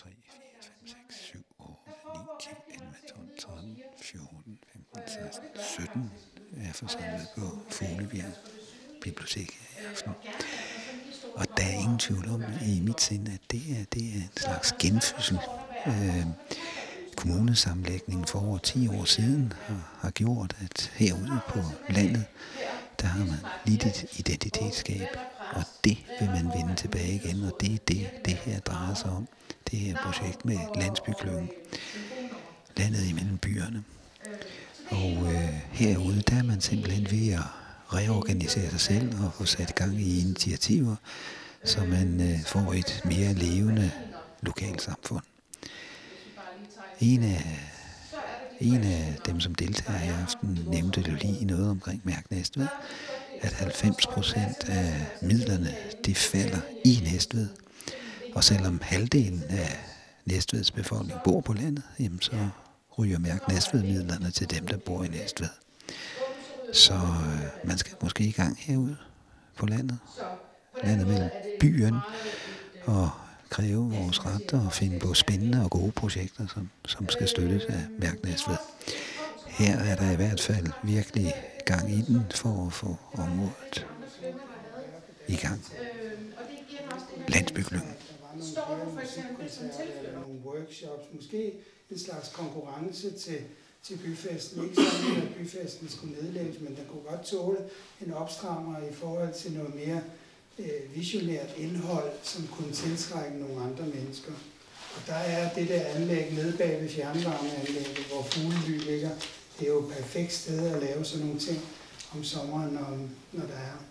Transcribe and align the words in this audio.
3, 0.00 0.08
4, 0.24 0.42
5, 0.62 0.88
6, 0.88 0.96
7, 1.10 1.44
8, 1.58 1.74
9, 2.14 2.20
10, 2.40 2.48
11, 2.74 2.94
12, 3.08 3.28
13, 3.38 3.82
14, 4.02 4.58
15, 4.72 5.02
16, 5.06 5.48
17 5.76 6.12
er 6.56 6.72
forsamlet 6.72 7.26
på 7.36 7.58
Fuglebjerg 7.70 8.32
Bibliotek 9.02 9.50
i 9.50 9.84
aften. 9.90 10.12
Og 11.34 11.46
der 11.56 11.62
er 11.64 11.78
ingen 11.84 11.98
tvivl 11.98 12.28
om 12.28 12.42
i 12.66 12.80
mit 12.80 13.00
sind, 13.00 13.28
at 13.28 13.40
det 13.50 13.62
er, 13.70 13.84
det 13.94 14.02
er 14.02 14.14
en 14.14 14.30
slags 14.36 14.72
genfødsel. 14.78 15.38
Øh, 15.86 16.26
kommunesamlægningen 17.16 18.26
for 18.26 18.46
over 18.46 18.58
10 18.58 18.88
år 18.88 19.04
siden 19.04 19.52
har, 19.66 19.98
har 20.00 20.10
gjort, 20.10 20.56
at 20.60 20.92
herude 20.94 21.40
på 21.48 21.58
landet, 21.88 22.24
der 23.00 23.06
har 23.06 23.24
man 23.24 23.38
lidt 23.66 23.86
et 23.86 24.18
identitetsskab, 24.18 25.08
og 25.52 25.62
det 25.84 25.98
vil 26.20 26.28
man 26.28 26.50
vende 26.56 26.74
tilbage 26.76 27.14
igen, 27.14 27.44
og 27.44 27.56
det 27.60 27.74
er 27.74 27.78
det, 27.88 28.10
det 28.24 28.34
her 28.34 28.60
drejer 28.60 28.94
sig 28.94 29.10
om. 29.10 29.28
Det 29.70 29.78
her 29.78 29.96
projekt 30.04 30.44
med 30.44 30.58
landsbykløven, 30.74 31.50
landet 32.76 33.08
imellem 33.08 33.38
byerne. 33.38 33.84
Og 34.90 35.32
øh, 35.32 35.54
herude, 35.72 36.22
der 36.22 36.36
er 36.36 36.42
man 36.42 36.60
simpelthen 36.60 37.10
ved 37.10 37.32
at 37.32 37.42
reorganisere 37.94 38.70
sig 38.70 38.80
selv 38.80 39.24
og 39.24 39.32
få 39.34 39.44
sat 39.44 39.74
gang 39.74 40.00
i 40.00 40.20
initiativer, 40.20 40.96
så 41.64 41.84
man 41.84 42.20
øh, 42.20 42.44
får 42.44 42.72
et 42.72 43.02
mere 43.04 43.32
levende 43.32 43.90
lokalsamfund. 44.42 45.22
En 47.00 47.22
af, 47.22 47.58
en 48.60 48.84
af 48.84 49.16
dem, 49.26 49.40
som 49.40 49.54
deltager 49.54 50.02
i 50.02 50.22
aften, 50.22 50.58
nævnte 50.66 51.00
jo 51.00 51.14
lige 51.22 51.44
noget 51.44 51.70
omkring 51.70 52.00
Mærk 52.04 52.30
Næstved, 52.30 52.66
at 53.40 53.52
90 53.52 54.06
procent 54.06 54.68
af 54.68 55.06
midlerne, 55.22 55.74
det 56.04 56.16
falder 56.16 56.60
i 56.84 57.00
Næstved. 57.04 57.48
Og 58.34 58.44
selvom 58.44 58.80
halvdelen 58.82 59.42
af 59.48 59.78
Næstveds 60.24 60.70
befolkning 60.70 61.20
bor 61.24 61.40
på 61.40 61.52
landet, 61.52 61.82
jamen 61.98 62.20
så 62.20 62.48
ryger 62.98 63.18
Mærk 63.18 63.48
Næstved 63.48 63.82
midlerne 63.82 64.30
til 64.30 64.50
dem, 64.50 64.66
der 64.66 64.76
bor 64.76 65.04
i 65.04 65.08
Næstved. 65.08 65.48
Så 66.72 66.94
øh, 66.94 67.68
man 67.68 67.78
skal 67.78 67.96
måske 68.02 68.24
i 68.24 68.30
gang 68.32 68.56
herude 68.60 68.96
på 69.56 69.66
landet. 69.66 69.98
Landet 70.84 71.06
mellem 71.06 71.30
byen 71.60 71.96
og 72.86 73.10
kræve 73.50 73.92
vores 73.92 74.26
ret 74.26 74.52
og 74.52 74.72
finde 74.72 74.98
på 74.98 75.14
spændende 75.14 75.64
og 75.64 75.70
gode 75.70 75.92
projekter, 75.92 76.46
som, 76.46 76.70
som 76.86 77.08
skal 77.08 77.28
støttes 77.28 77.64
af 77.64 77.80
Mærk 77.98 78.24
Næstved. 78.24 78.56
Her 79.46 79.78
er 79.78 79.96
der 79.96 80.10
i 80.10 80.16
hvert 80.16 80.40
fald 80.40 80.66
virkelig 80.82 81.34
gang 81.66 81.92
i 81.92 82.00
den 82.00 82.26
for 82.34 82.66
at 82.66 82.72
få 82.72 82.96
området 83.12 83.86
i 85.28 85.36
gang. 85.36 85.64
Landsbyklyngen. 87.28 87.94
Står 88.42 88.80
du 88.84 88.90
for 88.92 89.00
eksempel 89.00 89.50
som 89.50 89.64
tilflytter? 89.64 90.20
Nogle 90.20 90.40
workshops, 90.44 91.04
måske 91.12 91.54
en 91.90 91.98
slags 91.98 92.28
konkurrence 92.28 93.10
til, 93.10 93.40
til 93.82 93.96
byfesten. 93.96 94.64
Ikke 94.64 94.76
sådan, 94.76 95.22
at 95.22 95.34
byfesten 95.34 95.88
skulle 95.88 96.14
nedlægges, 96.22 96.60
men 96.60 96.76
den 96.76 96.84
kunne 96.88 97.02
godt 97.10 97.26
tåle 97.26 97.58
en 98.06 98.12
opstrammer 98.12 98.78
i 98.78 98.92
forhold 98.92 99.34
til 99.34 99.52
noget 99.52 99.74
mere 99.74 100.02
øh, 100.58 100.96
visionært 100.96 101.48
indhold, 101.56 102.12
som 102.22 102.46
kunne 102.46 102.72
tiltrække 102.72 103.38
nogle 103.38 103.64
andre 103.64 103.86
mennesker. 103.86 104.32
Og 104.96 105.02
der 105.06 105.14
er 105.14 105.54
det 105.54 105.68
der 105.68 105.84
anlæg 105.84 106.32
nede 106.32 106.56
bag 106.58 106.82
ved 106.82 106.88
fjernvarmeanlægget, 106.88 108.06
hvor 108.12 108.22
Fugleby 108.22 108.90
ligger. 108.90 109.10
Det 109.58 109.68
er 109.68 109.72
jo 109.72 109.88
et 109.88 109.94
perfekt 109.94 110.32
sted 110.32 110.74
at 110.74 110.82
lave 110.82 111.04
sådan 111.04 111.26
nogle 111.26 111.40
ting 111.40 111.58
om 112.14 112.24
sommeren, 112.24 112.72
når, 112.74 112.98
når 113.32 113.46
der 113.46 113.54
er. 113.54 113.84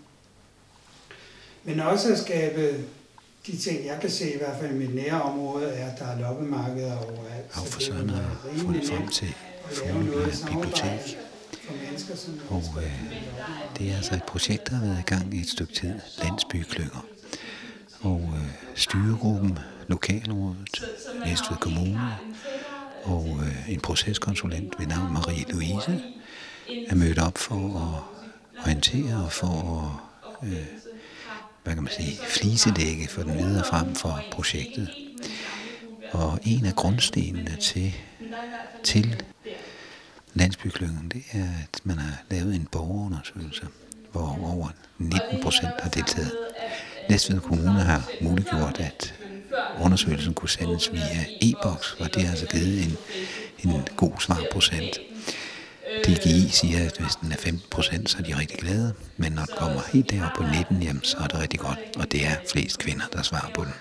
Men 1.63 1.79
også 1.79 2.11
at 2.11 2.19
skabe 2.19 2.85
de 3.47 3.57
ting, 3.57 3.85
jeg 3.85 3.97
kan 4.01 4.09
se 4.09 4.33
i 4.33 4.37
hvert 4.37 4.59
fald 4.59 4.71
i 4.71 4.77
mit 4.77 4.95
nære 4.95 5.21
område, 5.21 5.65
er, 5.67 5.91
at 5.91 5.99
der 5.99 6.05
er 6.05 6.19
loppemarkeder 6.19 6.97
overalt. 6.97 7.45
Og 7.53 7.67
for 7.67 7.81
søren 7.81 8.09
har 8.09 8.37
fundet 8.57 8.87
frem 8.87 9.07
til 9.07 9.35
Fuglebjerg 9.71 10.31
Bibliotek. 10.47 11.17
Og 12.49 12.63
øh, 12.77 13.13
det 13.77 13.91
er 13.91 13.95
altså 13.95 14.15
et 14.15 14.23
projekt, 14.23 14.69
der 14.69 14.75
har 14.75 14.85
været 14.85 14.99
i 14.99 15.03
gang 15.05 15.33
i 15.33 15.39
et 15.39 15.49
stykke 15.49 15.73
tid, 15.73 15.93
Landsbyklynger. 16.23 17.05
Og 18.01 18.29
øh, 18.35 18.45
styregruppen, 18.75 19.59
lokalrådet, 19.87 20.83
Næstved 21.25 21.57
Kommune 21.57 21.99
og 23.03 23.39
øh, 23.41 23.69
en 23.73 23.79
proceskonsulent 23.79 24.79
ved 24.79 24.87
navn 24.87 25.17
Marie-Louise 25.17 25.91
er 26.87 26.95
mødt 26.95 27.19
op 27.19 27.37
for 27.37 27.55
at 27.55 28.19
orientere 28.63 29.23
og 29.25 29.31
for 29.31 29.47
at 30.43 30.49
øh, 30.49 30.65
hvad 31.63 31.73
kan 31.73 31.83
man 31.83 31.93
sige, 31.93 32.17
flisedække 32.27 33.07
for 33.07 33.21
den 33.21 33.37
videre 33.37 33.63
frem 33.63 33.95
for 33.95 34.23
projektet. 34.31 34.89
Og 36.11 36.39
en 36.43 36.65
af 36.65 36.75
grundstenene 36.75 37.57
til, 37.61 37.95
til 38.83 39.23
landsbyklyngen, 40.33 41.11
det 41.13 41.23
er, 41.31 41.47
at 41.63 41.79
man 41.83 41.97
har 41.97 42.23
lavet 42.31 42.55
en 42.55 42.67
borgerundersøgelse, 42.71 43.67
hvor 44.11 44.39
over 44.43 44.67
19 44.97 45.43
procent 45.43 45.81
har 45.81 45.89
deltaget. 45.89 46.31
Næstved 47.09 47.39
Kommune 47.39 47.79
har 47.79 48.09
muliggjort, 48.21 48.79
at 48.79 49.13
undersøgelsen 49.81 50.33
kunne 50.33 50.49
sendes 50.49 50.93
via 50.93 51.25
e-boks, 51.41 51.93
og 51.99 52.13
det 52.13 52.23
har 52.23 52.29
altså 52.29 52.45
givet 52.45 52.83
en, 52.83 52.97
en 53.63 53.87
god 53.95 54.11
svarprocent. 54.19 54.99
DGI 56.15 56.49
siger, 56.49 56.85
at 56.85 56.97
hvis 56.99 57.15
den 57.21 57.31
er 57.31 57.37
15 57.37 57.67
procent, 57.71 58.09
så 58.09 58.17
er 58.17 58.21
de 58.21 58.37
rigtig 58.37 58.59
glade, 58.59 58.93
men 59.17 59.31
når 59.31 59.45
det 59.45 59.55
kommer 59.55 59.81
helt 59.93 60.09
derop 60.11 60.31
på 60.37 60.43
19, 60.43 60.83
jamen, 60.83 61.03
så 61.03 61.17
er 61.17 61.27
det 61.27 61.39
rigtig 61.39 61.59
godt, 61.59 61.79
og 61.95 62.11
det 62.11 62.25
er 62.25 62.35
flest 62.51 62.79
kvinder, 62.79 63.05
der 63.13 63.21
svarer 63.21 63.49
på 63.53 63.63
den. 63.63 63.73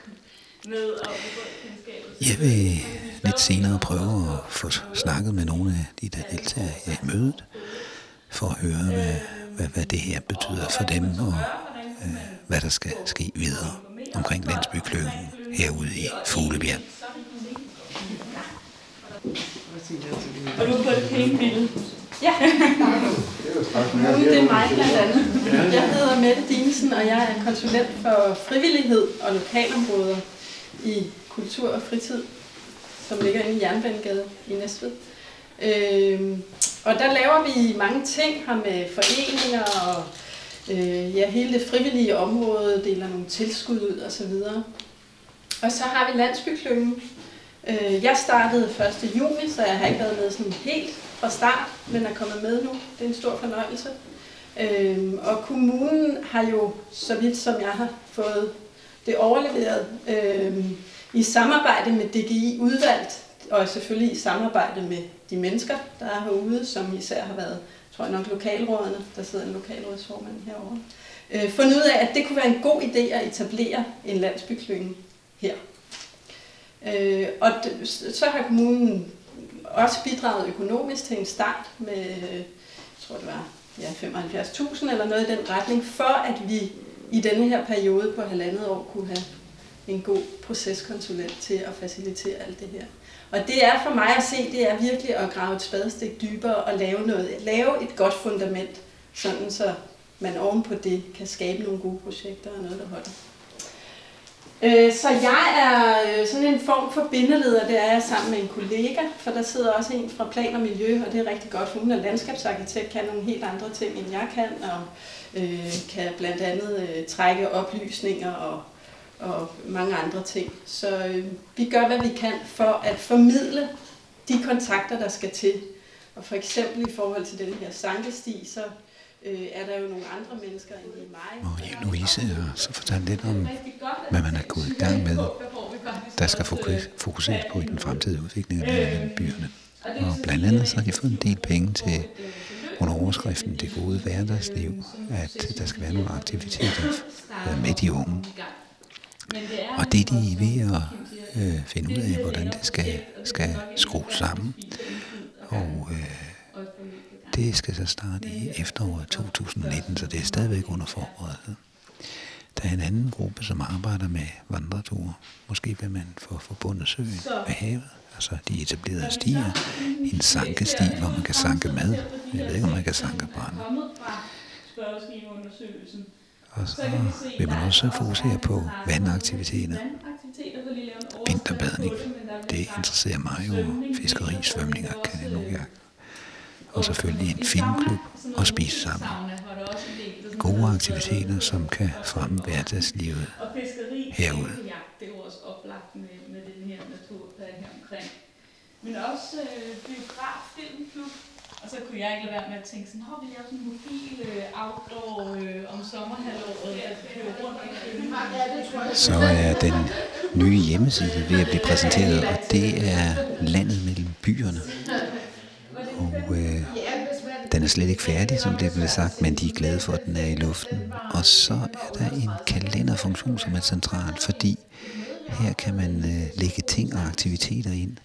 Jeg 2.20 2.36
vil 2.40 2.80
lidt 3.24 3.40
senere 3.40 3.78
prøve 3.78 4.32
at 4.32 4.52
få 4.52 4.70
snakket 4.94 5.34
med 5.34 5.44
nogle 5.44 5.70
af 5.70 5.86
de, 6.00 6.08
der 6.08 6.22
deltager 6.30 6.70
i 6.86 6.96
mødet, 7.02 7.44
for 8.30 8.46
at 8.46 8.56
høre, 8.58 8.84
hvad, 8.84 9.16
hvad, 9.56 9.66
hvad 9.66 9.84
det 9.84 9.98
her 9.98 10.20
betyder 10.20 10.68
for 10.78 10.84
dem, 10.84 11.04
og 11.04 11.34
øh, 12.04 12.14
hvad 12.46 12.60
der 12.60 12.68
skal 12.68 12.92
ske 13.04 13.32
videre 13.34 13.72
omkring 14.14 14.44
landsbykløven 14.46 15.10
herude 15.52 15.88
i 15.96 16.08
Fuglebjerg. 16.26 16.80
Og 20.58 20.66
du 20.66 20.72
har 20.72 20.82
fået 20.82 21.04
et 21.04 21.10
pænt 21.10 21.97
Ja, 22.22 22.34
det 24.30 24.38
er 24.38 24.42
mig 24.42 24.70
blandt 24.74 24.92
andet. 24.92 25.26
Jeg 25.72 25.88
hedder 25.88 26.20
Mette 26.20 26.42
Dinesen, 26.48 26.92
og 26.92 27.06
jeg 27.06 27.34
er 27.38 27.44
konsulent 27.44 27.88
for 28.02 28.34
frivillighed 28.48 29.08
og 29.20 29.34
lokalområder 29.34 30.16
i 30.84 31.06
kultur 31.28 31.68
og 31.68 31.82
fritid, 31.82 32.22
som 33.08 33.18
ligger 33.20 33.40
inde 33.40 33.58
i 33.58 33.62
Jernbanegade 33.62 34.24
i 34.48 34.54
Næstved. 34.54 34.90
Øhm, 35.62 36.42
og 36.84 36.94
der 36.94 37.12
laver 37.12 37.44
vi 37.46 37.76
mange 37.76 38.04
ting 38.04 38.34
her 38.46 38.54
med 38.54 38.86
foreninger 38.94 39.62
og 39.62 40.04
øh, 40.70 41.16
ja, 41.16 41.30
hele 41.30 41.58
det 41.58 41.68
frivillige 41.70 42.16
område, 42.16 42.82
deler 42.84 43.08
nogle 43.08 43.26
tilskud 43.26 43.80
ud 43.80 43.98
og 43.98 44.12
så 44.12 44.26
videre. 44.26 44.64
Og 45.62 45.72
så 45.72 45.82
har 45.82 46.12
vi 46.12 46.18
landsbyklyngen. 46.18 47.02
Øh, 47.68 48.04
jeg 48.04 48.16
startede 48.24 48.68
1. 49.04 49.10
juni, 49.18 49.50
så 49.50 49.62
jeg 49.62 49.78
har 49.78 49.86
ikke 49.86 50.00
været 50.00 50.18
med 50.18 50.30
sådan 50.30 50.52
helt 50.52 50.94
fra 51.20 51.30
start, 51.30 51.68
men 51.86 52.06
er 52.06 52.14
kommet 52.14 52.42
med 52.42 52.62
nu. 52.62 52.70
Det 52.98 53.04
er 53.04 53.08
en 53.08 53.14
stor 53.14 53.36
fornøjelse. 53.36 53.88
Øhm, 54.60 55.18
og 55.22 55.44
kommunen 55.44 56.18
har 56.24 56.46
jo, 56.46 56.72
så 56.92 57.14
vidt 57.14 57.36
som 57.36 57.60
jeg 57.60 57.70
har 57.70 57.88
fået 58.10 58.52
det 59.06 59.16
overleveret, 59.16 59.86
øhm, 60.08 60.76
i 61.12 61.22
samarbejde 61.22 61.92
med 61.92 62.08
DGI 62.08 62.58
udvalgt, 62.60 63.24
og 63.50 63.68
selvfølgelig 63.68 64.12
i 64.12 64.18
samarbejde 64.18 64.82
med 64.82 64.98
de 65.30 65.36
mennesker, 65.36 65.76
der 66.00 66.06
er 66.06 66.20
herude, 66.20 66.66
som 66.66 66.96
især 66.98 67.24
har 67.24 67.34
været, 67.34 67.58
tror 67.96 68.04
jeg 68.04 68.12
nok, 68.12 68.26
lokalrådene, 68.26 68.96
der 69.16 69.22
sidder 69.22 69.46
en 69.46 69.52
lokalrådsformand 69.52 70.34
herovre, 70.46 70.78
øh, 71.30 71.50
fundet 71.50 71.76
ud 71.76 71.90
af, 71.94 72.02
at 72.02 72.14
det 72.14 72.26
kunne 72.26 72.36
være 72.36 72.54
en 72.54 72.62
god 72.62 72.82
idé 72.82 72.98
at 72.98 73.26
etablere 73.26 73.84
en 74.04 74.16
landsbyklynge 74.16 74.94
her. 75.38 75.54
Øh, 76.86 77.28
og 77.40 77.50
så 77.94 78.26
har 78.26 78.42
kommunen 78.42 79.12
også 79.74 79.96
bidraget 80.04 80.48
økonomisk 80.48 81.04
til 81.04 81.18
en 81.18 81.26
start 81.26 81.70
med, 81.78 81.96
jeg 81.96 82.44
tror 83.00 83.16
det 83.16 83.26
var 83.26 83.48
ja, 83.80 83.88
75.000 83.88 84.90
eller 84.90 85.04
noget 85.04 85.28
i 85.28 85.30
den 85.30 85.50
retning, 85.50 85.84
for 85.84 86.04
at 86.04 86.48
vi 86.48 86.72
i 87.10 87.20
denne 87.20 87.48
her 87.48 87.64
periode 87.64 88.12
på 88.16 88.22
halvandet 88.22 88.68
år 88.68 88.90
kunne 88.92 89.06
have 89.06 89.24
en 89.88 90.02
god 90.02 90.22
proceskonsulent 90.46 91.36
til 91.40 91.54
at 91.54 91.74
facilitere 91.80 92.34
alt 92.34 92.60
det 92.60 92.68
her. 92.68 92.84
Og 93.30 93.38
det 93.46 93.64
er 93.64 93.82
for 93.82 93.94
mig 93.94 94.16
at 94.16 94.22
se, 94.22 94.52
det 94.52 94.70
er 94.70 94.78
virkelig 94.78 95.16
at 95.16 95.30
grave 95.30 95.56
et 95.56 95.62
spadestik 95.62 96.20
dybere 96.20 96.54
og 96.54 96.78
lave, 96.78 97.06
noget, 97.06 97.36
lave 97.40 97.82
et 97.82 97.96
godt 97.96 98.14
fundament, 98.14 98.80
sådan 99.14 99.50
så 99.50 99.74
man 100.20 100.36
ovenpå 100.36 100.74
det 100.74 101.02
kan 101.14 101.26
skabe 101.26 101.62
nogle 101.62 101.78
gode 101.78 101.98
projekter 101.98 102.50
og 102.50 102.62
noget, 102.62 102.78
der 102.78 102.86
holder. 102.86 103.10
Øh, 104.62 104.92
så 104.92 105.08
jeg 105.08 105.44
er 105.58 106.20
øh, 106.20 106.26
sådan 106.26 106.46
en 106.46 106.60
form 106.60 106.92
for 106.92 107.08
bindeleder, 107.10 107.66
det 107.66 107.78
er 107.78 107.92
jeg 107.92 108.02
sammen 108.02 108.30
med 108.30 108.38
en 108.40 108.48
kollega, 108.48 109.00
for 109.18 109.30
der 109.30 109.42
sidder 109.42 109.72
også 109.72 109.94
en 109.94 110.10
fra 110.10 110.28
Plan 110.30 110.54
og 110.54 110.60
Miljø, 110.60 111.02
og 111.06 111.12
det 111.12 111.20
er 111.20 111.30
rigtig 111.30 111.50
godt, 111.50 111.68
for 111.68 111.80
hun 111.80 111.90
er 111.90 112.02
landskabsarkitekt, 112.02 112.90
kan 112.90 113.04
nogle 113.04 113.22
helt 113.22 113.44
andre 113.44 113.70
ting, 113.70 113.98
end 113.98 114.10
jeg 114.10 114.28
kan, 114.34 114.48
og 114.62 114.80
øh, 115.42 115.72
kan 115.88 116.12
blandt 116.18 116.42
andet 116.42 116.88
øh, 116.88 117.06
trække 117.06 117.52
oplysninger 117.52 118.32
og 118.32 118.62
og 119.20 119.48
mange 119.66 119.96
andre 119.96 120.22
ting. 120.22 120.52
Så 120.66 121.06
øh, 121.06 121.24
vi 121.56 121.70
gør, 121.70 121.86
hvad 121.86 122.00
vi 122.00 122.16
kan 122.16 122.32
for 122.44 122.82
at 122.84 122.98
formidle 122.98 123.68
de 124.28 124.42
kontakter, 124.42 124.98
der 124.98 125.08
skal 125.08 125.30
til. 125.30 125.62
Og 126.16 126.24
for 126.24 126.34
eksempel 126.34 126.88
i 126.88 126.92
forhold 126.96 127.24
til 127.24 127.38
den 127.38 127.54
her 127.54 127.70
sankesti, 127.70 128.48
så 128.54 128.60
øh, 129.22 129.46
er 129.52 129.66
der 129.66 129.78
jo 129.80 129.88
nogle 129.88 130.04
andre 130.06 130.46
mennesker 130.46 130.74
end 130.74 130.94
lige 130.94 131.08
mig. 131.10 131.50
Og 131.50 131.84
Louise 131.86 132.20
har 132.20 132.52
så 132.54 132.72
fortalt 132.72 133.04
lidt 133.04 133.24
om, 133.24 133.48
hvad 134.10 134.22
man 134.22 134.36
er 134.36 134.42
gået 134.48 134.68
i 134.68 134.74
gang 134.78 135.02
med, 135.02 135.18
der 136.18 136.26
skal 136.26 136.44
fokuseres 136.96 137.44
på 137.52 137.60
i 137.60 137.64
den 137.64 137.78
fremtidige 137.78 138.22
udvikling 138.22 138.64
af 138.64 139.10
byerne. 139.16 139.50
Og 139.84 140.16
blandt 140.22 140.44
andet 140.44 140.68
så 140.68 140.76
har 140.76 140.84
de 140.84 140.92
fået 140.92 141.10
en 141.12 141.18
del 141.22 141.36
penge 141.36 141.72
til 141.72 142.04
under 142.80 142.94
overskriften 142.94 143.56
Det 143.56 143.72
gode 143.74 143.98
hverdagsliv, 143.98 144.84
at 145.10 145.54
der 145.58 145.66
skal 145.66 145.82
være 145.82 145.92
nogle 145.92 146.08
aktiviteter 146.08 146.82
med 147.62 147.74
de 147.74 147.92
unge. 147.92 148.24
Og 149.78 149.92
det 149.92 150.10
de 150.10 150.32
er 150.32 150.38
ved 150.38 150.76
at 150.76 150.82
øh, 151.42 151.66
finde 151.66 151.90
ud 151.90 152.02
af, 152.02 152.22
hvordan 152.22 152.46
det 152.46 152.58
skal, 152.62 153.00
skal 153.24 153.56
skrues 153.76 154.14
sammen. 154.14 154.54
Og 155.48 155.88
øh, 155.90 156.27
det 157.38 157.56
skal 157.56 157.74
så 157.74 157.86
starte 157.86 158.28
i 158.28 158.50
efteråret 158.56 159.08
2019, 159.08 159.96
så 159.96 160.06
det 160.06 160.20
er 160.20 160.24
stadigvæk 160.24 160.64
under 160.70 160.86
forberedelse. 160.86 161.56
Der 162.56 162.68
er 162.68 162.72
en 162.72 162.80
anden 162.80 163.10
gruppe, 163.10 163.44
som 163.44 163.60
arbejder 163.60 164.08
med 164.08 164.26
vandreture. 164.48 165.14
Måske 165.48 165.76
vil 165.80 165.90
man 165.90 166.06
få 166.18 166.38
forbundet 166.38 166.88
søen 166.88 167.20
med 167.46 167.54
havet. 167.54 167.82
Altså 168.14 168.36
de 168.48 168.62
etablerede 168.62 169.10
stier. 169.10 169.52
En 170.12 170.20
sankesti, 170.20 170.84
hvor 170.98 171.08
man 171.08 171.22
kan 171.22 171.34
sanke 171.34 171.68
mad. 171.68 171.96
Jeg 172.34 172.46
ved 172.46 172.54
ikke, 172.54 172.66
om 172.66 172.72
man 172.72 172.84
kan 172.84 172.94
sanke 172.94 173.26
brænde. 173.34 173.60
Og 176.50 176.68
så 176.68 176.82
vil 177.38 177.48
man 177.48 177.58
også 177.58 177.90
fokusere 177.90 178.38
på 178.38 178.70
vandaktiviteter. 178.86 179.76
Vinterbadning. 181.26 181.94
Det 182.50 182.58
interesserer 182.58 183.18
mig 183.18 183.44
jo. 183.48 183.84
Fiskeri, 184.02 184.34
svømning 184.42 184.88
og 184.88 185.02
kanonjagt. 185.02 185.47
Og 186.78 186.84
selvfølgelig 186.84 187.30
en 187.38 187.44
filmklub 187.44 188.00
og 188.36 188.46
spise 188.46 188.80
sammen. 188.80 189.08
Gode 190.38 190.64
aktiviteter, 190.74 191.38
som 191.40 191.68
kan 191.68 191.90
fremme 192.04 192.38
hverdagslivet 192.38 193.26
herude. 194.12 194.52
Det 195.00 195.08
er 195.08 195.12
jo 195.16 195.18
også 195.28 195.38
oplagt 195.52 195.96
med, 195.96 196.14
med 196.28 196.40
den 196.40 196.68
her 196.70 196.80
natur, 196.94 197.22
der 197.38 197.44
er 197.44 197.54
her 197.62 197.70
omkring. 197.80 198.10
Men 198.82 198.94
også 199.12 199.36
øh, 199.56 199.72
biograf, 199.86 200.40
filmklub, 200.56 201.12
og 201.62 201.70
så 201.70 201.76
kunne 201.86 202.00
jeg 202.04 202.10
ikke 202.14 202.26
lade 202.26 202.36
være 202.38 202.48
med 202.50 202.58
at 202.62 202.64
tænke 202.72 202.86
sådan, 202.90 203.06
hvor 203.08 203.18
vi 203.22 203.26
laver 203.32 203.44
sådan 203.48 203.58
en 203.58 203.68
mobil 203.72 204.12
øh, 204.28 204.62
outdoor 204.62 205.18
øh, 205.42 205.74
om 205.74 205.80
sommerhalvåret, 205.92 206.98
kører 207.14 207.32
rundt 207.42 208.96
Så 208.96 209.14
er 209.14 209.54
den 209.66 209.78
nye 210.42 210.60
hjemmeside 210.70 211.26
ved 211.30 211.40
at 211.40 211.46
blive 211.46 211.62
præsenteret, 211.64 212.18
og 212.30 212.36
det 212.50 212.68
er 212.96 213.06
landet 213.40 213.78
mellem 213.88 214.08
byerne. 214.22 214.60
Og 215.98 216.36
øh, 216.36 216.62
den 217.52 217.62
er 217.62 217.66
slet 217.66 217.88
ikke 217.88 218.02
færdig, 218.02 218.40
som 218.40 218.56
det 218.56 218.72
blev 218.72 218.88
sagt, 218.88 219.22
men 219.22 219.34
de 219.34 219.48
er 219.48 219.52
glade 219.52 219.80
for, 219.80 219.92
at 219.92 220.06
den 220.06 220.16
er 220.16 220.26
i 220.26 220.34
luften. 220.34 220.78
Og 221.14 221.24
så 221.24 221.54
er 221.54 221.98
der 221.98 222.10
en 222.10 222.30
kalenderfunktion, 222.46 223.38
som 223.38 223.54
er 223.54 223.60
central, 223.60 224.16
fordi 224.20 224.58
her 225.28 225.52
kan 225.52 225.74
man 225.74 225.96
øh, 225.96 226.40
lægge 226.40 226.62
ting 226.66 226.94
og 226.94 227.00
aktiviteter 227.00 227.70
ind. 227.70 227.96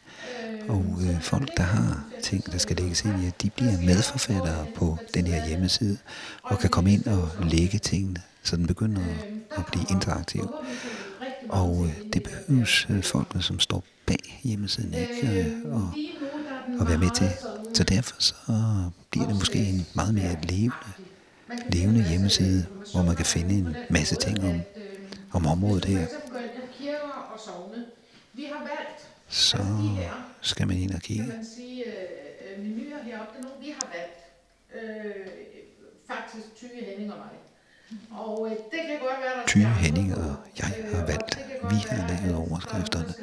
Og 0.70 0.86
øh, 1.02 1.22
folk, 1.22 1.58
der 1.58 1.64
har 1.64 2.04
ting, 2.24 2.52
der 2.52 2.58
skal 2.58 2.76
lægges 2.76 3.02
ind 3.02 3.24
i, 3.24 3.32
de 3.42 3.50
bliver 3.50 3.82
medforfattere 3.86 4.66
på 4.76 4.98
den 5.14 5.28
her 5.28 5.48
hjemmeside, 5.48 5.98
og 6.44 6.60
kan 6.60 6.70
komme 6.70 6.94
ind 6.94 7.06
og 7.06 7.30
lægge 7.44 7.78
tingene, 7.78 8.22
så 8.44 8.56
den 8.56 8.68
begynder 8.68 9.02
at 9.58 9.66
blive 9.66 9.86
interaktiv. 9.90 10.50
Og 11.50 11.86
øh, 11.86 12.14
det 12.14 12.24
behøves 12.24 12.88
øh, 12.90 13.04
folkene, 13.04 13.42
som 13.42 13.60
står 13.60 13.84
bag 14.06 14.40
hjemmesiden, 14.44 14.94
ikke 14.94 15.40
øh, 15.40 15.74
og, 15.74 15.90
at 16.82 16.88
være 16.90 16.98
med 16.98 17.10
til. 17.16 17.30
Så 17.74 17.84
derfor 17.84 18.16
så 18.22 18.34
bliver 19.12 19.28
det 19.28 19.36
måske 19.36 19.58
en 19.60 19.88
meget 19.96 20.14
mere 20.14 20.38
levende, 20.44 20.74
levende 21.70 22.10
hjemmeside, 22.10 22.66
hvor 22.92 23.02
man 23.02 23.16
kan 23.16 23.26
finde 23.26 23.54
en 23.56 23.76
masse 23.90 24.16
ting 24.16 24.44
om, 24.44 24.62
om 25.32 25.46
området 25.46 25.86
her. 25.86 26.08
Så 29.28 29.58
skal 30.42 30.68
man 30.68 30.78
ind 30.78 30.92
og 30.92 31.02
kigge. 31.02 31.26
Kan 31.26 31.36
man 31.36 31.46
sige, 31.56 31.84
øh, 31.86 32.64
menuer 32.64 33.04
heroppe, 33.04 33.34
det 33.38 33.46
er 33.46 33.60
vi 33.62 33.76
har 33.80 33.90
valgt. 33.94 34.20
Øh, 34.76 35.28
faktisk 36.08 36.56
Tyge 36.56 36.86
Henning 36.86 37.14
og 37.14 37.18
mig. 37.18 37.28
Og 38.12 38.48
øh, 38.48 38.52
det 38.52 38.82
kan 38.88 39.00
godt 39.00 39.20
være, 39.22 39.42
der 39.42 39.48
Tyge 39.48 39.66
Henning 39.66 40.16
og 40.16 40.36
jeg 40.60 40.68
har 40.94 41.06
valgt. 41.06 41.40
Vi 41.70 41.76
har 41.76 42.08
lavet 42.08 42.36
overskrifterne. 42.36 43.14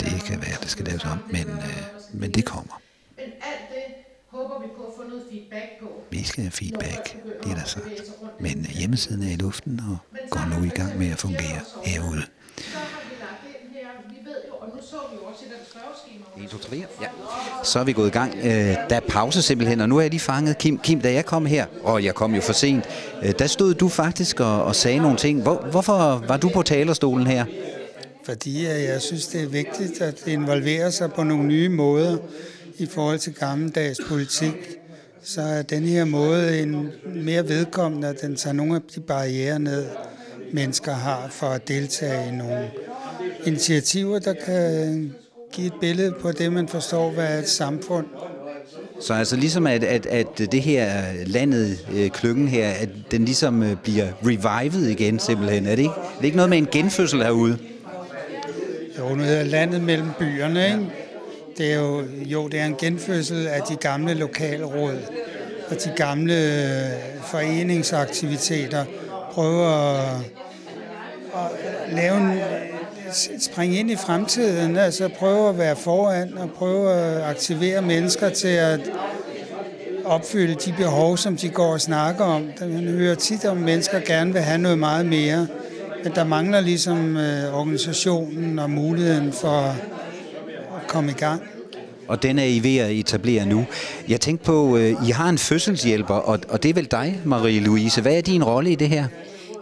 Det 0.00 0.22
kan 0.24 0.40
være, 0.40 0.56
det 0.62 0.70
skal 0.70 0.84
laves 0.84 1.04
om, 1.04 1.18
men, 1.30 1.48
øh, 1.48 1.82
men 2.12 2.30
det 2.30 2.44
kommer. 2.44 2.80
Men 3.26 3.34
alt 3.52 3.66
det 3.74 3.86
håber 4.36 4.60
vi 4.62 4.68
på 4.76 4.82
at 4.82 4.92
få 4.96 5.02
noget 5.08 5.22
feedback 5.30 5.68
på. 5.80 5.88
Vi 6.10 6.22
skal 6.24 6.42
have 6.42 6.50
feedback, 6.50 7.04
det 7.42 7.50
er 7.52 7.54
der 7.54 7.64
sagt. 7.64 8.02
Men 8.40 8.66
hjemmesiden 8.78 9.22
er 9.22 9.32
i 9.32 9.36
luften 9.36 9.80
og 9.90 9.96
går 10.30 10.44
nu 10.54 10.64
i 10.64 10.68
gang 10.68 10.98
med 10.98 11.10
at 11.10 11.18
fungere 11.18 11.60
herude. 11.84 12.22
Så 12.56 12.78
har 12.78 13.02
vi 13.08 13.14
lagt 13.24 13.42
ind 13.62 13.70
her, 13.74 13.88
vi 14.08 14.16
ved 14.24 14.36
jo, 14.48 14.54
og 14.54 14.68
nu 14.74 14.82
så 14.82 14.96
vi 15.10 15.16
jo 15.16 15.22
også 15.30 15.44
i 15.44 15.48
den 15.48 15.62
spørgeskema. 15.70 16.44
1, 16.44 16.50
2, 16.50 16.58
3, 16.58 16.76
ja. 16.76 17.06
Så 17.64 17.78
er 17.78 17.84
vi 17.84 17.92
gået 17.92 18.08
i 18.08 18.10
gang. 18.10 18.34
Øh, 18.36 18.76
der 18.90 18.96
er 18.96 19.00
pause 19.08 19.42
simpelthen, 19.42 19.80
og 19.80 19.88
nu 19.88 19.96
er 19.96 20.00
jeg 20.00 20.10
lige 20.10 20.20
fanget. 20.20 20.58
Kim, 20.58 20.78
Kim, 20.78 21.00
da 21.00 21.12
jeg 21.12 21.24
kom 21.24 21.46
her, 21.46 21.66
og 21.82 22.04
jeg 22.04 22.14
kom 22.14 22.34
jo 22.34 22.40
for 22.40 22.52
sent, 22.52 22.84
øh, 23.22 23.32
der 23.38 23.46
stod 23.46 23.74
du 23.74 23.88
faktisk 23.88 24.40
og, 24.40 24.64
og 24.64 24.76
sagde 24.76 24.98
nogle 24.98 25.16
ting. 25.16 25.42
Hvor, 25.42 25.56
hvorfor 25.70 26.24
var 26.28 26.36
du 26.36 26.48
på 26.48 26.62
talerstolen 26.62 27.26
her? 27.26 27.44
Fordi 28.24 28.66
jeg 28.66 29.02
synes, 29.02 29.26
det 29.26 29.42
er 29.42 29.46
vigtigt 29.46 30.00
at 30.00 30.26
involvere 30.26 30.92
sig 30.92 31.12
på 31.12 31.22
nogle 31.22 31.44
nye 31.44 31.68
måder 31.68 32.18
i 32.78 32.86
forhold 32.86 33.18
til 33.18 33.34
gammeldags 33.34 34.00
politik. 34.08 34.54
Så 35.22 35.42
er 35.42 35.62
den 35.62 35.82
her 35.82 36.04
måde 36.04 36.62
en 36.62 36.90
mere 37.04 37.48
vedkommende, 37.48 38.08
at 38.08 38.20
den 38.20 38.36
tager 38.36 38.54
nogle 38.54 38.74
af 38.74 38.80
de 38.94 39.00
barriere 39.00 39.58
ned, 39.58 39.86
mennesker 40.52 40.92
har 40.92 41.28
for 41.30 41.46
at 41.46 41.68
deltage 41.68 42.28
i 42.28 42.30
nogle 42.30 42.70
initiativer, 43.46 44.18
der 44.18 44.34
kan 44.46 45.14
give 45.52 45.66
et 45.66 45.72
billede 45.80 46.14
på 46.20 46.32
det, 46.32 46.52
man 46.52 46.68
forstår, 46.68 47.10
hvad 47.10 47.34
er 47.34 47.38
et 47.38 47.48
samfund. 47.48 48.06
Så 49.00 49.14
altså 49.14 49.36
ligesom 49.36 49.66
at, 49.66 49.84
at, 49.84 50.06
at 50.06 50.38
det 50.38 50.62
her 50.62 51.02
landet, 51.26 51.86
øh, 51.94 52.10
klyngen 52.10 52.48
her, 52.48 52.68
at 52.68 52.88
den 53.10 53.24
ligesom 53.24 53.62
øh, 53.62 53.76
bliver 53.76 54.06
revived 54.22 54.86
igen 54.86 55.18
simpelthen. 55.18 55.66
Er 55.66 55.70
det 55.70 55.82
ikke, 55.82 55.94
er 55.94 56.18
det 56.18 56.24
ikke 56.24 56.36
noget 56.36 56.50
med 56.50 56.58
en 56.58 56.68
genfødsel 56.72 57.22
herude? 57.22 57.58
Jo, 58.98 59.14
nu 59.14 59.22
hedder 59.22 59.44
landet 59.44 59.82
mellem 59.82 60.08
byerne, 60.18 60.66
ikke? 60.66 61.05
Det 61.58 61.72
er 61.72 61.80
jo, 61.80 62.02
jo, 62.24 62.48
det 62.48 62.60
er 62.60 62.64
en 62.64 62.76
genfødsel 62.76 63.46
af 63.46 63.62
de 63.62 63.76
gamle 63.76 64.14
lokalråd 64.14 64.98
og 65.70 65.76
de 65.84 65.92
gamle 65.96 66.34
øh, 66.34 67.22
foreningsaktiviteter. 67.22 68.84
Prøve 69.32 69.74
at, 69.74 70.00
at 71.34 71.92
lave 71.92 72.16
en, 72.16 72.30
øh, 72.32 73.40
springe 73.40 73.76
ind 73.76 73.90
i 73.90 73.96
fremtiden, 73.96 74.76
altså 74.76 75.08
prøve 75.08 75.48
at 75.48 75.58
være 75.58 75.76
foran 75.76 76.38
og 76.38 76.50
prøve 76.50 76.92
at 76.92 77.22
aktivere 77.22 77.82
mennesker 77.82 78.28
til 78.28 78.48
at 78.48 78.80
opfylde 80.04 80.54
de 80.54 80.74
behov, 80.78 81.16
som 81.16 81.36
de 81.36 81.48
går 81.48 81.72
og 81.72 81.80
snakker 81.80 82.24
om. 82.24 82.50
Man 82.60 82.84
hører 82.84 83.14
tit 83.14 83.44
om, 83.44 83.58
at 83.58 83.64
mennesker 83.64 84.00
gerne 84.00 84.32
vil 84.32 84.42
have 84.42 84.58
noget 84.58 84.78
meget 84.78 85.06
mere, 85.06 85.46
men 86.04 86.14
der 86.14 86.24
mangler 86.24 86.60
ligesom 86.60 87.16
øh, 87.16 87.54
organisationen 87.54 88.58
og 88.58 88.70
muligheden 88.70 89.32
for 89.32 89.76
komme 90.88 91.10
i 91.10 91.14
gang. 91.14 91.42
Og 92.08 92.22
den 92.22 92.38
er 92.38 92.44
I 92.44 92.60
ved 92.62 92.76
at 92.78 92.90
etablere 92.90 93.46
nu. 93.46 93.66
Jeg 94.08 94.20
tænkte 94.20 94.44
på, 94.44 94.76
øh, 94.76 95.08
I 95.08 95.10
har 95.10 95.28
en 95.28 95.38
fødselshjælper, 95.38 96.14
og, 96.14 96.38
og 96.48 96.62
det 96.62 96.68
er 96.68 96.74
vel 96.74 96.90
dig, 96.90 97.20
Marie-Louise. 97.24 98.00
Hvad 98.02 98.16
er 98.16 98.20
din 98.20 98.44
rolle 98.44 98.72
i 98.72 98.74
det 98.74 98.88
her? 98.88 99.04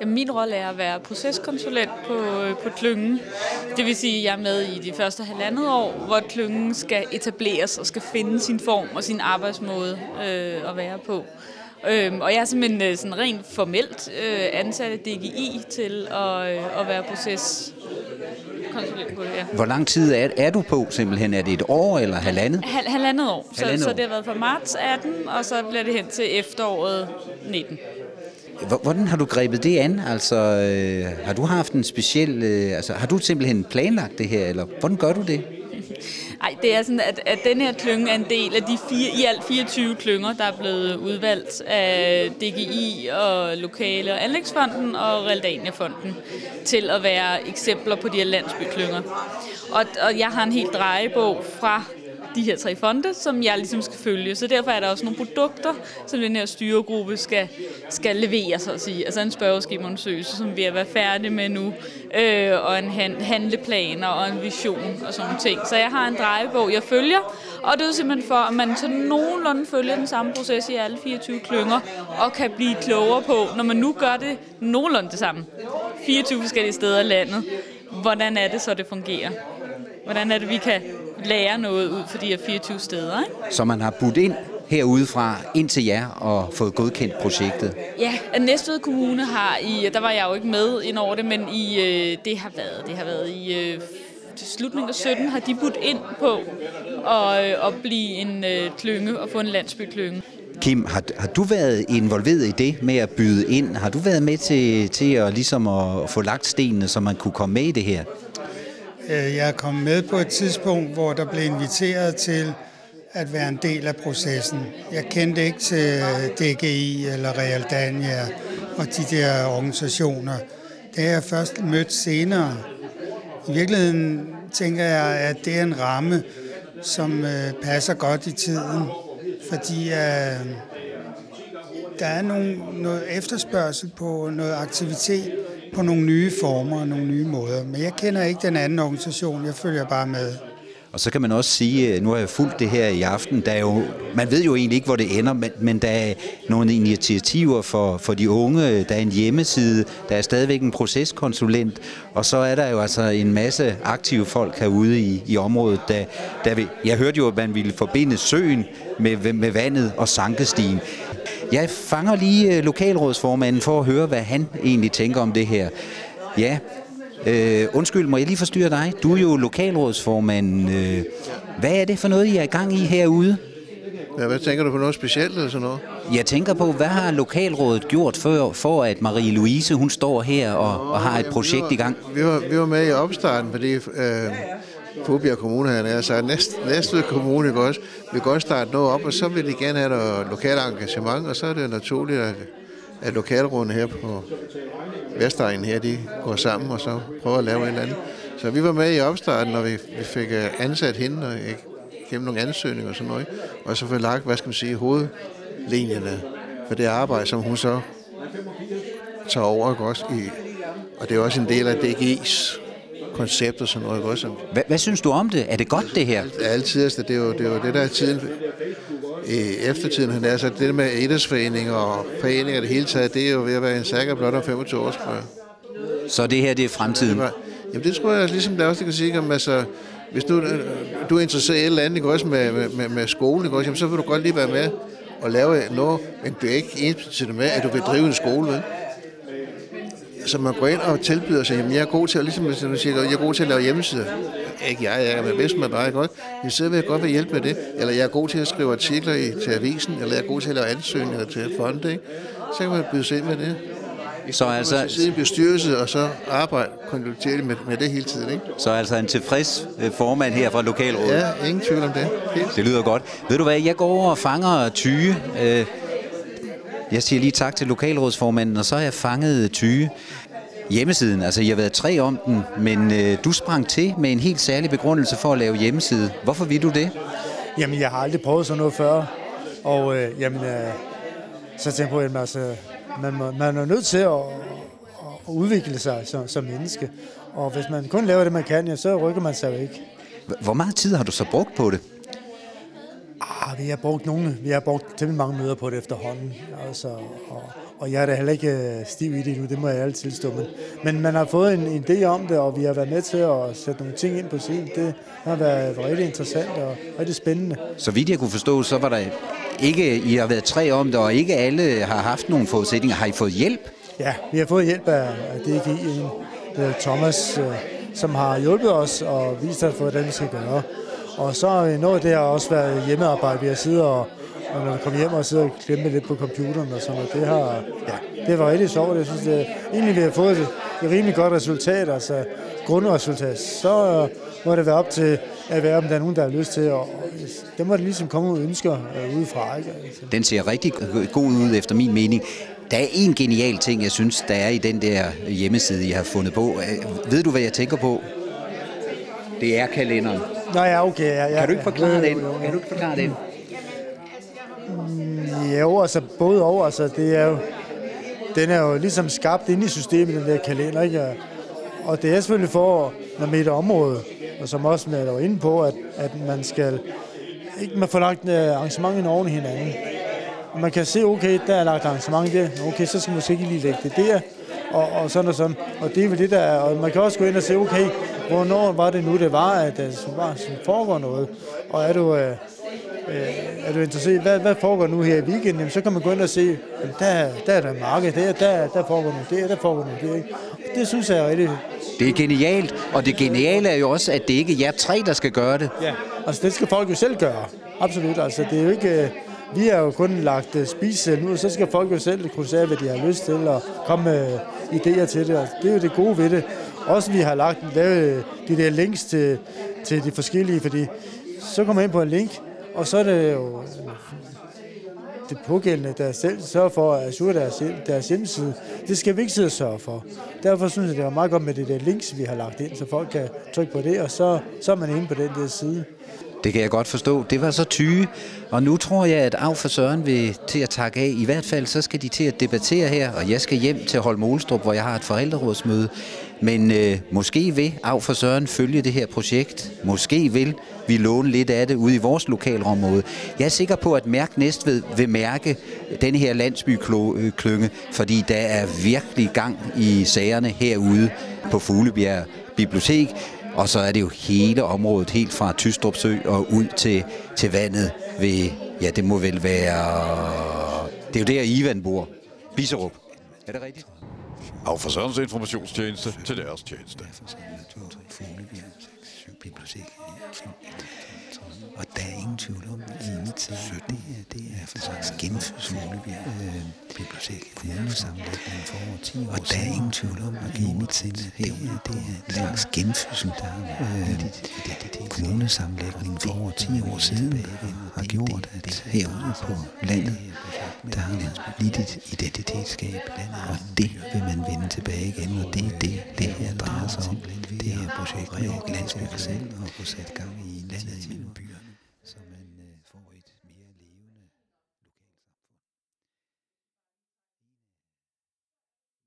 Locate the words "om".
165.21-165.33, 215.11-215.31, 224.35-224.43, 229.19-229.31, 261.83-261.93, 272.01-272.19, 302.05-302.27, 310.71-310.87, 335.77-335.85, 472.73-472.83, 480.23-480.37, 497.11-497.17